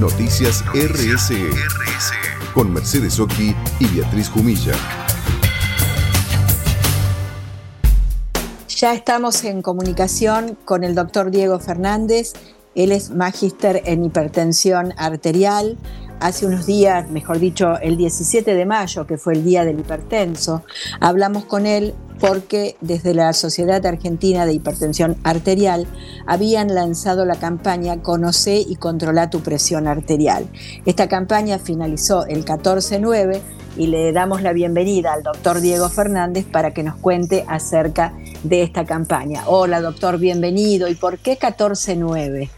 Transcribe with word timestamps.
Noticias 0.00 0.64
RSE, 0.72 1.50
con 2.54 2.72
Mercedes 2.72 3.20
Oki 3.20 3.54
y 3.80 3.86
Beatriz 3.88 4.30
Jumilla. 4.30 4.72
Ya 8.68 8.94
estamos 8.94 9.44
en 9.44 9.60
comunicación 9.60 10.56
con 10.64 10.84
el 10.84 10.94
doctor 10.94 11.30
Diego 11.30 11.60
Fernández. 11.60 12.32
Él 12.74 12.92
es 12.92 13.10
magíster 13.10 13.82
en 13.84 14.02
hipertensión 14.02 14.94
arterial. 14.96 15.76
Hace 16.20 16.44
unos 16.44 16.66
días, 16.66 17.10
mejor 17.10 17.38
dicho, 17.38 17.78
el 17.80 17.96
17 17.96 18.54
de 18.54 18.66
mayo, 18.66 19.06
que 19.06 19.16
fue 19.16 19.32
el 19.32 19.42
día 19.42 19.64
del 19.64 19.80
hipertenso, 19.80 20.62
hablamos 21.00 21.46
con 21.46 21.64
él 21.64 21.94
porque 22.18 22.76
desde 22.82 23.14
la 23.14 23.32
Sociedad 23.32 23.84
Argentina 23.86 24.44
de 24.44 24.52
Hipertensión 24.52 25.16
Arterial 25.24 25.86
habían 26.26 26.74
lanzado 26.74 27.24
la 27.24 27.36
campaña 27.36 28.02
Conoce 28.02 28.58
y 28.58 28.76
controla 28.76 29.30
tu 29.30 29.40
presión 29.40 29.86
arterial. 29.86 30.46
Esta 30.84 31.08
campaña 31.08 31.58
finalizó 31.58 32.26
el 32.26 32.44
14-9 32.44 33.40
y 33.78 33.86
le 33.86 34.12
damos 34.12 34.42
la 34.42 34.52
bienvenida 34.52 35.14
al 35.14 35.22
doctor 35.22 35.62
Diego 35.62 35.88
Fernández 35.88 36.44
para 36.44 36.74
que 36.74 36.82
nos 36.82 36.96
cuente 36.96 37.46
acerca 37.48 38.12
de 38.42 38.62
esta 38.62 38.84
campaña. 38.84 39.44
Hola 39.46 39.80
doctor, 39.80 40.18
bienvenido. 40.18 40.86
¿Y 40.88 40.96
por 40.96 41.18
qué 41.18 41.38
14-9? 41.38 42.50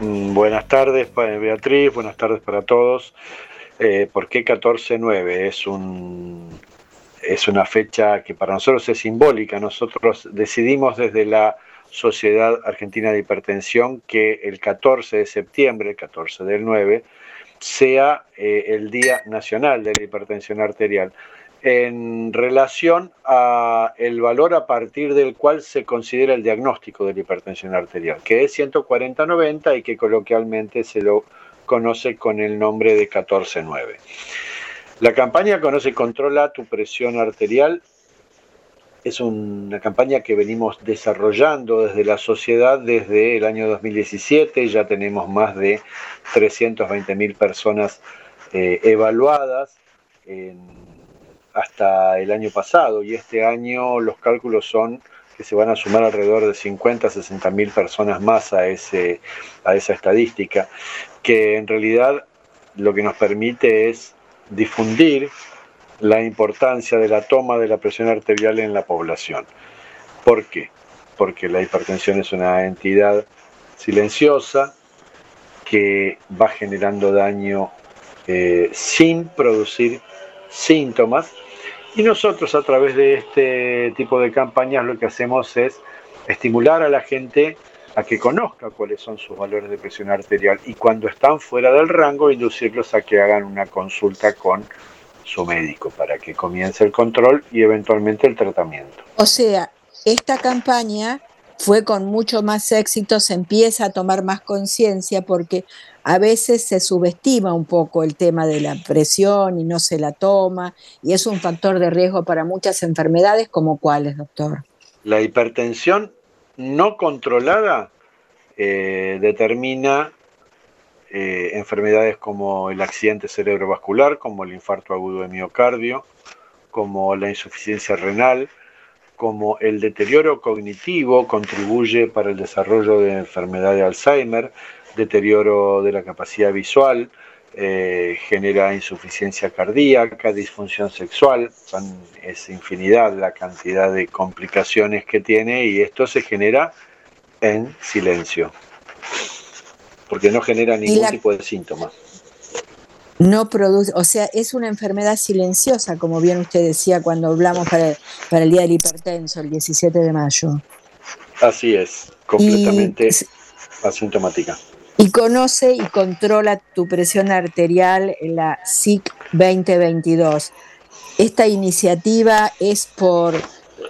Mm, 0.00 0.32
buenas 0.32 0.68
tardes, 0.68 1.12
Beatriz, 1.12 1.92
buenas 1.92 2.16
tardes 2.16 2.40
para 2.40 2.62
todos. 2.62 3.14
Eh, 3.80 4.08
¿Por 4.12 4.28
qué 4.28 4.44
14-9? 4.44 5.48
Es 5.48 5.64
es 7.20 7.48
una 7.48 7.64
fecha 7.64 8.22
que 8.22 8.34
para 8.34 8.54
nosotros 8.54 8.88
es 8.88 8.98
simbólica. 8.98 9.58
Nosotros 9.58 10.28
decidimos 10.32 10.96
desde 10.96 11.24
la 11.24 11.56
Sociedad 11.90 12.60
Argentina 12.64 13.10
de 13.10 13.18
Hipertensión 13.20 14.00
que 14.06 14.40
el 14.44 14.60
14 14.60 15.18
de 15.18 15.26
septiembre, 15.26 15.90
el 15.90 15.96
14 15.96 16.44
del 16.44 16.64
9, 16.64 17.02
sea 17.58 18.22
eh, 18.36 18.66
el 18.68 18.92
Día 18.92 19.22
Nacional 19.26 19.82
de 19.82 19.94
la 19.98 20.04
Hipertensión 20.04 20.60
Arterial 20.60 21.12
en 21.62 22.32
relación 22.32 23.12
a 23.24 23.92
el 23.98 24.20
valor 24.20 24.54
a 24.54 24.66
partir 24.66 25.14
del 25.14 25.34
cual 25.34 25.62
se 25.62 25.84
considera 25.84 26.34
el 26.34 26.42
diagnóstico 26.42 27.04
de 27.04 27.14
la 27.14 27.20
hipertensión 27.20 27.74
arterial, 27.74 28.18
que 28.22 28.44
es 28.44 28.58
140-90 28.58 29.78
y 29.78 29.82
que 29.82 29.96
coloquialmente 29.96 30.84
se 30.84 31.02
lo 31.02 31.24
conoce 31.66 32.16
con 32.16 32.40
el 32.40 32.58
nombre 32.58 32.94
de 32.94 33.10
14-9. 33.10 33.96
La 35.00 35.14
campaña 35.14 35.60
Conoce 35.60 35.90
y 35.90 35.92
Controla 35.92 36.52
tu 36.52 36.64
presión 36.64 37.18
arterial 37.18 37.82
es 39.04 39.20
una 39.20 39.80
campaña 39.80 40.20
que 40.22 40.34
venimos 40.34 40.78
desarrollando 40.84 41.86
desde 41.86 42.04
la 42.04 42.18
sociedad 42.18 42.80
desde 42.80 43.36
el 43.36 43.44
año 43.44 43.68
2017. 43.68 44.66
Ya 44.68 44.86
tenemos 44.86 45.28
más 45.28 45.54
de 45.56 45.80
320.000 46.34 47.36
personas 47.36 48.00
eh, 48.52 48.80
evaluadas 48.82 49.78
hasta 51.54 52.18
el 52.18 52.30
año 52.30 52.50
pasado 52.50 53.02
y 53.02 53.14
este 53.14 53.44
año 53.44 54.00
los 54.00 54.18
cálculos 54.18 54.66
son 54.66 55.02
que 55.36 55.44
se 55.44 55.54
van 55.54 55.70
a 55.70 55.76
sumar 55.76 56.02
alrededor 56.02 56.46
de 56.46 56.54
50 56.54 57.06
a 57.06 57.10
60 57.10 57.50
mil 57.52 57.70
personas 57.70 58.20
más 58.20 58.52
a, 58.52 58.66
ese, 58.66 59.20
a 59.64 59.76
esa 59.76 59.92
estadística, 59.92 60.68
que 61.22 61.56
en 61.56 61.68
realidad 61.68 62.24
lo 62.74 62.92
que 62.92 63.04
nos 63.04 63.14
permite 63.14 63.88
es 63.88 64.14
difundir 64.50 65.30
la 66.00 66.22
importancia 66.22 66.98
de 66.98 67.08
la 67.08 67.22
toma 67.22 67.56
de 67.56 67.68
la 67.68 67.76
presión 67.76 68.08
arterial 68.08 68.58
en 68.58 68.74
la 68.74 68.84
población. 68.84 69.46
¿Por 70.24 70.44
qué? 70.46 70.70
Porque 71.16 71.48
la 71.48 71.62
hipertensión 71.62 72.20
es 72.20 72.32
una 72.32 72.66
entidad 72.66 73.24
silenciosa 73.76 74.74
que 75.64 76.18
va 76.40 76.48
generando 76.48 77.12
daño 77.12 77.70
eh, 78.26 78.70
sin 78.72 79.28
producir 79.28 80.00
síntomas 80.48 81.32
y 81.96 82.02
nosotros 82.02 82.54
a 82.54 82.62
través 82.62 82.94
de 82.94 83.14
este 83.14 83.92
tipo 83.96 84.20
de 84.20 84.30
campañas 84.30 84.84
lo 84.84 84.98
que 84.98 85.06
hacemos 85.06 85.56
es 85.56 85.80
estimular 86.26 86.82
a 86.82 86.88
la 86.88 87.00
gente 87.00 87.56
a 87.96 88.04
que 88.04 88.18
conozca 88.18 88.70
cuáles 88.70 89.00
son 89.00 89.18
sus 89.18 89.36
valores 89.36 89.68
de 89.68 89.78
presión 89.78 90.10
arterial 90.10 90.60
y 90.66 90.74
cuando 90.74 91.08
están 91.08 91.40
fuera 91.40 91.72
del 91.72 91.88
rango, 91.88 92.30
inducirlos 92.30 92.94
a 92.94 93.02
que 93.02 93.20
hagan 93.20 93.44
una 93.44 93.66
consulta 93.66 94.34
con 94.34 94.64
su 95.24 95.44
médico 95.44 95.90
para 95.90 96.18
que 96.18 96.34
comience 96.34 96.84
el 96.84 96.92
control 96.92 97.44
y 97.50 97.62
eventualmente 97.62 98.26
el 98.26 98.36
tratamiento. 98.36 99.02
O 99.16 99.26
sea, 99.26 99.70
esta 100.04 100.38
campaña 100.38 101.20
fue 101.58 101.84
con 101.84 102.06
mucho 102.06 102.42
más 102.42 102.70
éxito, 102.72 103.20
se 103.20 103.34
empieza 103.34 103.86
a 103.86 103.90
tomar 103.90 104.22
más 104.22 104.40
conciencia 104.40 105.22
porque 105.22 105.64
a 106.04 106.18
veces 106.18 106.64
se 106.64 106.80
subestima 106.80 107.52
un 107.52 107.64
poco 107.64 108.04
el 108.04 108.16
tema 108.16 108.46
de 108.46 108.60
la 108.60 108.76
presión 108.86 109.58
y 109.58 109.64
no 109.64 109.78
se 109.78 109.98
la 109.98 110.12
toma 110.12 110.74
y 111.02 111.12
es 111.12 111.26
un 111.26 111.40
factor 111.40 111.78
de 111.78 111.90
riesgo 111.90 112.24
para 112.24 112.44
muchas 112.44 112.82
enfermedades 112.82 113.48
como 113.48 113.78
cuáles, 113.78 114.16
doctor. 114.16 114.64
La 115.04 115.20
hipertensión 115.20 116.12
no 116.56 116.96
controlada 116.96 117.90
eh, 118.56 119.18
determina 119.20 120.12
eh, 121.10 121.50
enfermedades 121.54 122.16
como 122.18 122.70
el 122.70 122.80
accidente 122.80 123.28
cerebrovascular, 123.28 124.18
como 124.18 124.44
el 124.44 124.52
infarto 124.52 124.94
agudo 124.94 125.22
de 125.22 125.28
miocardio, 125.28 126.04
como 126.70 127.16
la 127.16 127.30
insuficiencia 127.30 127.96
renal, 127.96 128.48
como 129.18 129.58
el 129.58 129.80
deterioro 129.80 130.40
cognitivo 130.40 131.26
contribuye 131.26 132.06
para 132.06 132.30
el 132.30 132.36
desarrollo 132.36 133.00
de 133.00 133.14
enfermedad 133.14 133.74
de 133.74 133.82
Alzheimer, 133.82 134.52
deterioro 134.96 135.82
de 135.82 135.90
la 135.90 136.04
capacidad 136.04 136.52
visual, 136.52 137.10
eh, 137.54 138.16
genera 138.28 138.72
insuficiencia 138.72 139.50
cardíaca, 139.50 140.32
disfunción 140.32 140.88
sexual, 140.90 141.50
es 142.22 142.48
infinidad 142.48 143.12
la 143.18 143.32
cantidad 143.32 143.92
de 143.92 144.06
complicaciones 144.06 145.04
que 145.04 145.18
tiene 145.18 145.66
y 145.66 145.80
esto 145.80 146.06
se 146.06 146.22
genera 146.22 146.72
en 147.40 147.74
silencio, 147.80 148.52
porque 150.08 150.30
no 150.30 150.40
genera 150.40 150.76
ningún 150.76 151.08
tipo 151.10 151.32
de 151.32 151.42
síntoma. 151.42 151.90
No 153.18 153.48
produce, 153.48 153.92
o 153.94 154.04
sea, 154.04 154.28
es 154.32 154.54
una 154.54 154.68
enfermedad 154.68 155.16
silenciosa, 155.16 155.96
como 155.96 156.20
bien 156.20 156.38
usted 156.38 156.62
decía 156.62 157.02
cuando 157.02 157.28
hablamos 157.28 157.68
para, 157.68 157.96
para 158.30 158.44
el 158.44 158.50
Día 158.50 158.62
del 158.62 158.72
Hipertenso, 158.72 159.40
el 159.40 159.50
17 159.50 159.98
de 159.98 160.12
mayo. 160.12 160.60
Así 161.40 161.74
es, 161.74 162.12
completamente 162.26 163.08
asintomática 163.82 164.56
y 164.98 165.12
conoce 165.12 165.72
y 165.72 165.78
controla 165.78 166.60
tu 166.74 166.88
presión 166.88 167.30
arterial 167.30 168.16
en 168.20 168.34
la 168.34 168.58
SIC 168.64 169.14
2022. 169.32 170.50
Esta 171.18 171.46
iniciativa 171.46 172.52
es 172.58 172.86
por, 172.86 173.36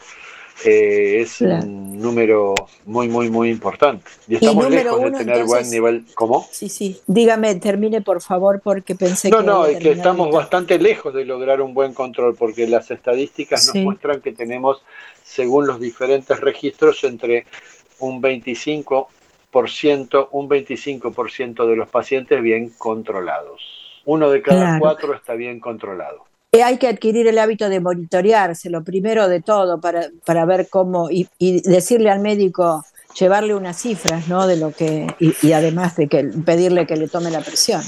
Eh, 0.64 1.20
es 1.20 1.40
un 1.40 2.00
número 2.00 2.54
muy, 2.84 3.08
muy, 3.08 3.30
muy 3.30 3.50
importante. 3.50 4.04
Y 4.28 4.36
estamos 4.36 4.70
lejos 4.70 5.02
de 5.02 5.10
tener 5.10 5.44
buen 5.44 5.68
nivel. 5.70 6.04
¿Cómo? 6.14 6.46
Sí, 6.50 6.68
sí. 6.68 7.00
Dígame, 7.06 7.54
termine 7.56 8.00
por 8.00 8.22
favor, 8.22 8.60
porque 8.62 8.94
pensé 8.94 9.30
que. 9.30 9.36
No, 9.36 9.42
no, 9.42 9.66
es 9.66 9.78
que 9.78 9.92
estamos 9.92 10.30
bastante 10.30 10.78
lejos 10.78 11.14
de 11.14 11.24
lograr 11.24 11.60
un 11.60 11.74
buen 11.74 11.94
control, 11.94 12.34
porque 12.36 12.66
las 12.66 12.90
estadísticas 12.90 13.66
nos 13.66 13.84
muestran 13.84 14.20
que 14.20 14.32
tenemos 14.32 14.82
según 15.24 15.66
los 15.66 15.80
diferentes 15.80 16.38
registros, 16.40 17.02
entre 17.04 17.46
un 17.98 18.20
25%, 18.20 20.28
un 20.30 20.48
25% 20.48 21.66
de 21.66 21.76
los 21.76 21.88
pacientes 21.88 22.42
bien 22.42 22.70
controlados. 22.76 23.62
Uno 24.04 24.30
de 24.30 24.42
cada 24.42 24.78
cuatro 24.78 25.14
está 25.14 25.34
bien 25.34 25.60
controlado. 25.60 26.24
Hay 26.54 26.76
que 26.76 26.86
adquirir 26.86 27.26
el 27.26 27.38
hábito 27.38 27.70
de 27.70 27.80
monitorearse, 27.80 28.68
lo 28.68 28.84
primero 28.84 29.26
de 29.26 29.40
todo, 29.40 29.80
para, 29.80 30.10
para 30.26 30.44
ver 30.44 30.68
cómo, 30.68 31.10
y, 31.10 31.26
y 31.38 31.62
decirle 31.62 32.10
al 32.10 32.20
médico, 32.20 32.84
llevarle 33.18 33.54
unas 33.54 33.80
cifras, 33.80 34.28
¿no? 34.28 34.46
De 34.46 34.56
lo 34.56 34.72
que 34.72 35.06
y, 35.18 35.52
además 35.52 35.96
de 35.96 36.08
que 36.08 36.24
pedirle 36.44 36.86
que 36.86 36.96
le 36.96 37.08
tome 37.08 37.30
la 37.30 37.40
presión. 37.40 37.80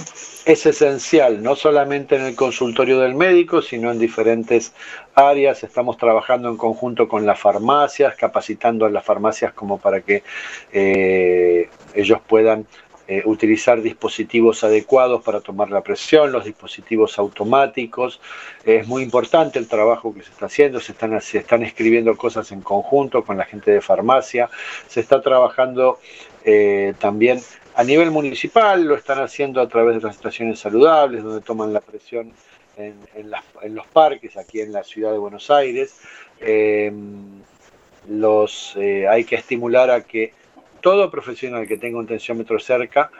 Es 0.47 0.65
esencial, 0.65 1.43
no 1.43 1.57
solamente 1.57 2.17
en 2.17 2.23
el 2.23 2.35
consultorio 2.35 3.01
del 3.01 3.15
médico, 3.15 3.61
sino 3.63 3.91
en 3.91 3.99
diferentes 3.99 4.73
áreas. 5.15 5.63
Estamos 5.63 5.97
trabajando 5.97 6.49
en 6.49 6.56
conjunto 6.56 7.09
con 7.09 7.27
las 7.27 7.39
farmacias, 7.39 8.15
capacitando 8.17 8.87
a 8.87 8.91
las 8.91 9.05
farmacias 9.05 9.53
como 9.53 9.79
para 9.79 10.01
que 10.01 10.23
eh, 10.73 11.69
ellos 11.94 12.19
puedan 12.27 12.67
eh, 13.06 13.20
utilizar 13.27 13.82
dispositivos 13.82 14.65
adecuados 14.65 15.23
para 15.23 15.43
tomar 15.43 15.70
la 15.70 15.82
presión, 15.82 16.32
los 16.32 16.46
dispositivos 16.46 17.19
automáticos. 17.19 18.19
es 18.65 18.87
muy 18.89 19.03
importante 19.03 19.58
el 19.58 19.69
trabajo 19.69 20.15
que 20.15 20.23
se 20.23 20.31
está 20.31 20.46
haciendo, 20.46 20.81
se 20.81 20.93
están, 20.93 21.20
se 21.20 21.37
están 21.37 21.63
escribiendo 21.63 22.17
cosas 22.17 22.51
en 22.51 22.63
conjunto 22.63 23.23
con 23.23 23.37
la 23.37 23.44
gente 23.44 23.73
de 23.73 23.82
farmacia, 23.82 24.49
se 24.89 25.01
está 25.01 25.20
trabajando 25.20 25.99
eh, 26.46 26.94
también 26.99 27.43
a 27.75 27.84
nivel 27.84 28.11
municipal, 28.11 28.82
lo 28.82 28.94
están 28.94 29.19
haciendo 29.19 29.61
a 29.61 29.69
través 29.69 29.96
de 29.96 30.01
las 30.01 30.17
estaciones 30.17 30.61
saludables, 30.61 31.23
donde 31.23 31.43
toman 31.43 31.75
la 31.75 31.82
presión 31.82 32.32
en, 32.79 32.94
en, 33.15 33.75
los 33.75 33.87
parques, 33.89 34.39
aquí 34.39 34.63
en 34.63 34.73
la 34.73 34.82
ciudad 34.82 35.13
de 35.13 35.19
Buenos 35.19 35.51
Aires. 35.51 36.01
Eh, 36.41 36.91
los, 38.08 38.77
hay 38.77 39.25
que 39.25 39.37
estimular 39.37 39.91
a 39.91 40.01
que 40.05 40.32
todo 40.84 41.10
profesional 41.10 41.67
que 41.67 41.79
tenga 41.79 41.98
un 41.98 42.06
tensiómetro 42.06 42.60
cerca 42.60 43.10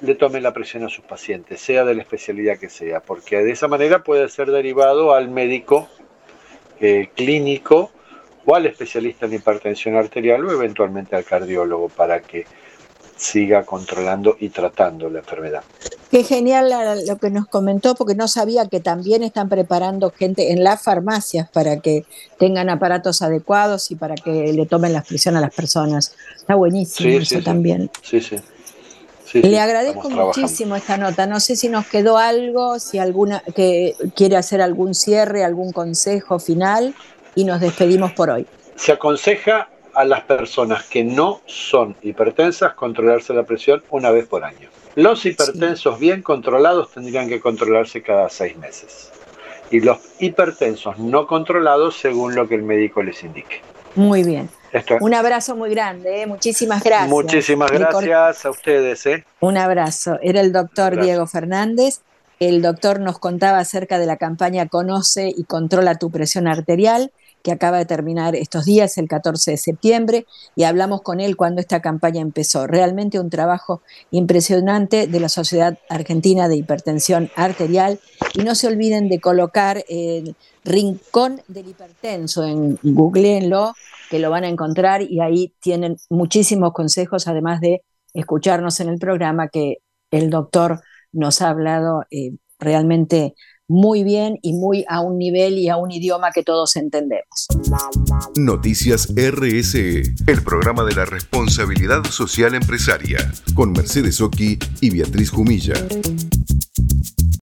le 0.00 0.16
tome 0.16 0.40
la 0.40 0.52
presión 0.52 0.82
a 0.82 0.88
sus 0.88 1.04
pacientes, 1.04 1.60
sea 1.60 1.84
de 1.84 1.94
la 1.94 2.02
especialidad 2.02 2.58
que 2.58 2.68
sea, 2.68 2.98
porque 2.98 3.36
de 3.36 3.52
esa 3.52 3.68
manera 3.68 4.02
puede 4.02 4.28
ser 4.28 4.50
derivado 4.50 5.14
al 5.14 5.28
médico 5.28 5.88
eh, 6.80 7.10
clínico 7.14 7.92
o 8.44 8.56
al 8.56 8.66
especialista 8.66 9.26
en 9.26 9.34
hipertensión 9.34 9.94
arterial 9.94 10.44
o 10.44 10.50
eventualmente 10.50 11.14
al 11.14 11.24
cardiólogo 11.24 11.88
para 11.88 12.20
que 12.20 12.46
siga 13.24 13.64
controlando 13.64 14.36
y 14.38 14.50
tratando 14.50 15.08
la 15.08 15.20
enfermedad. 15.20 15.62
Qué 16.10 16.22
genial 16.22 16.72
lo 17.06 17.16
que 17.16 17.30
nos 17.30 17.46
comentó, 17.46 17.94
porque 17.94 18.14
no 18.14 18.28
sabía 18.28 18.68
que 18.68 18.80
también 18.80 19.22
están 19.22 19.48
preparando 19.48 20.12
gente 20.12 20.52
en 20.52 20.62
las 20.62 20.82
farmacias 20.82 21.48
para 21.50 21.80
que 21.80 22.04
tengan 22.38 22.68
aparatos 22.68 23.22
adecuados 23.22 23.90
y 23.90 23.96
para 23.96 24.14
que 24.14 24.52
le 24.52 24.66
tomen 24.66 24.92
la 24.92 25.02
presión 25.02 25.36
a 25.36 25.40
las 25.40 25.54
personas. 25.54 26.14
Está 26.36 26.54
buenísimo 26.54 27.18
eso 27.18 27.40
también. 27.42 27.90
Sí, 28.02 28.20
sí. 28.20 28.36
Le 29.32 29.58
agradezco 29.58 30.08
muchísimo 30.10 30.76
esta 30.76 30.96
nota. 30.96 31.26
No 31.26 31.40
sé 31.40 31.56
si 31.56 31.68
nos 31.68 31.86
quedó 31.86 32.18
algo, 32.18 32.78
si 32.78 32.98
alguna 32.98 33.42
que 33.56 33.96
quiere 34.14 34.36
hacer 34.36 34.60
algún 34.60 34.94
cierre, 34.94 35.42
algún 35.42 35.72
consejo 35.72 36.38
final 36.38 36.94
y 37.34 37.44
nos 37.44 37.60
despedimos 37.60 38.12
por 38.12 38.30
hoy. 38.30 38.46
se 38.76 38.92
aconseja 38.92 39.68
a 39.94 40.04
las 40.04 40.22
personas 40.22 40.84
que 40.84 41.04
no 41.04 41.40
son 41.46 41.96
hipertensas 42.02 42.74
controlarse 42.74 43.34
la 43.34 43.44
presión 43.44 43.82
una 43.90 44.10
vez 44.10 44.26
por 44.26 44.44
año. 44.44 44.68
Los 44.94 45.26
hipertensos 45.26 45.98
bien 45.98 46.22
controlados 46.22 46.92
tendrían 46.92 47.28
que 47.28 47.40
controlarse 47.40 48.02
cada 48.02 48.28
seis 48.28 48.56
meses. 48.56 49.10
Y 49.70 49.80
los 49.80 49.98
hipertensos 50.20 50.98
no 50.98 51.26
controlados 51.26 51.96
según 51.96 52.34
lo 52.34 52.48
que 52.48 52.54
el 52.54 52.62
médico 52.62 53.02
les 53.02 53.22
indique. 53.24 53.60
Muy 53.96 54.22
bien. 54.22 54.48
Un 55.00 55.14
abrazo 55.14 55.54
muy 55.54 55.70
grande, 55.70 56.22
¿eh? 56.22 56.26
muchísimas 56.26 56.82
gracias. 56.82 57.08
Muchísimas 57.08 57.70
gracias 57.70 58.44
a 58.44 58.50
ustedes. 58.50 59.06
¿eh? 59.06 59.24
Un 59.40 59.56
abrazo. 59.56 60.18
Era 60.20 60.40
el 60.40 60.52
doctor 60.52 61.00
Diego 61.00 61.26
Fernández. 61.26 62.00
El 62.40 62.60
doctor 62.60 62.98
nos 62.98 63.18
contaba 63.18 63.58
acerca 63.58 63.98
de 63.98 64.06
la 64.06 64.16
campaña 64.16 64.66
Conoce 64.66 65.32
y 65.34 65.44
controla 65.44 65.94
tu 65.96 66.10
presión 66.10 66.48
arterial 66.48 67.12
que 67.44 67.52
acaba 67.52 67.76
de 67.76 67.84
terminar 67.84 68.34
estos 68.34 68.64
días, 68.64 68.96
el 68.96 69.06
14 69.06 69.50
de 69.50 69.56
septiembre, 69.58 70.26
y 70.56 70.64
hablamos 70.64 71.02
con 71.02 71.20
él 71.20 71.36
cuando 71.36 71.60
esta 71.60 71.82
campaña 71.82 72.22
empezó. 72.22 72.66
Realmente 72.66 73.20
un 73.20 73.28
trabajo 73.28 73.82
impresionante 74.10 75.06
de 75.06 75.20
la 75.20 75.28
Sociedad 75.28 75.78
Argentina 75.90 76.48
de 76.48 76.56
Hipertensión 76.56 77.30
Arterial. 77.36 78.00
Y 78.32 78.44
no 78.44 78.54
se 78.54 78.66
olviden 78.66 79.10
de 79.10 79.20
colocar 79.20 79.84
el 79.90 80.34
Rincón 80.64 81.42
del 81.46 81.68
Hipertenso 81.68 82.44
en 82.46 82.78
googleenlo, 82.82 83.74
que 84.08 84.18
lo 84.18 84.30
van 84.30 84.44
a 84.44 84.48
encontrar 84.48 85.02
y 85.02 85.20
ahí 85.20 85.52
tienen 85.60 85.96
muchísimos 86.08 86.72
consejos, 86.72 87.28
además 87.28 87.60
de 87.60 87.82
escucharnos 88.14 88.80
en 88.80 88.88
el 88.88 88.98
programa 88.98 89.48
que 89.48 89.82
el 90.10 90.30
doctor 90.30 90.80
nos 91.12 91.42
ha 91.42 91.50
hablado 91.50 92.04
eh, 92.10 92.30
realmente 92.58 93.34
muy 93.68 94.04
bien 94.04 94.38
y 94.42 94.52
muy 94.52 94.84
a 94.88 95.00
un 95.00 95.18
nivel 95.18 95.58
y 95.58 95.68
a 95.68 95.76
un 95.76 95.90
idioma 95.90 96.30
que 96.32 96.42
todos 96.42 96.76
entendemos. 96.76 97.46
Noticias 98.36 99.08
RSE, 99.14 100.02
el 100.26 100.42
programa 100.42 100.84
de 100.84 100.94
la 100.94 101.04
responsabilidad 101.04 102.04
social 102.04 102.54
empresaria, 102.54 103.32
con 103.54 103.72
Mercedes 103.72 104.20
Oki 104.20 104.58
y 104.80 104.90
Beatriz 104.90 105.30
Jumilla. 105.30 105.74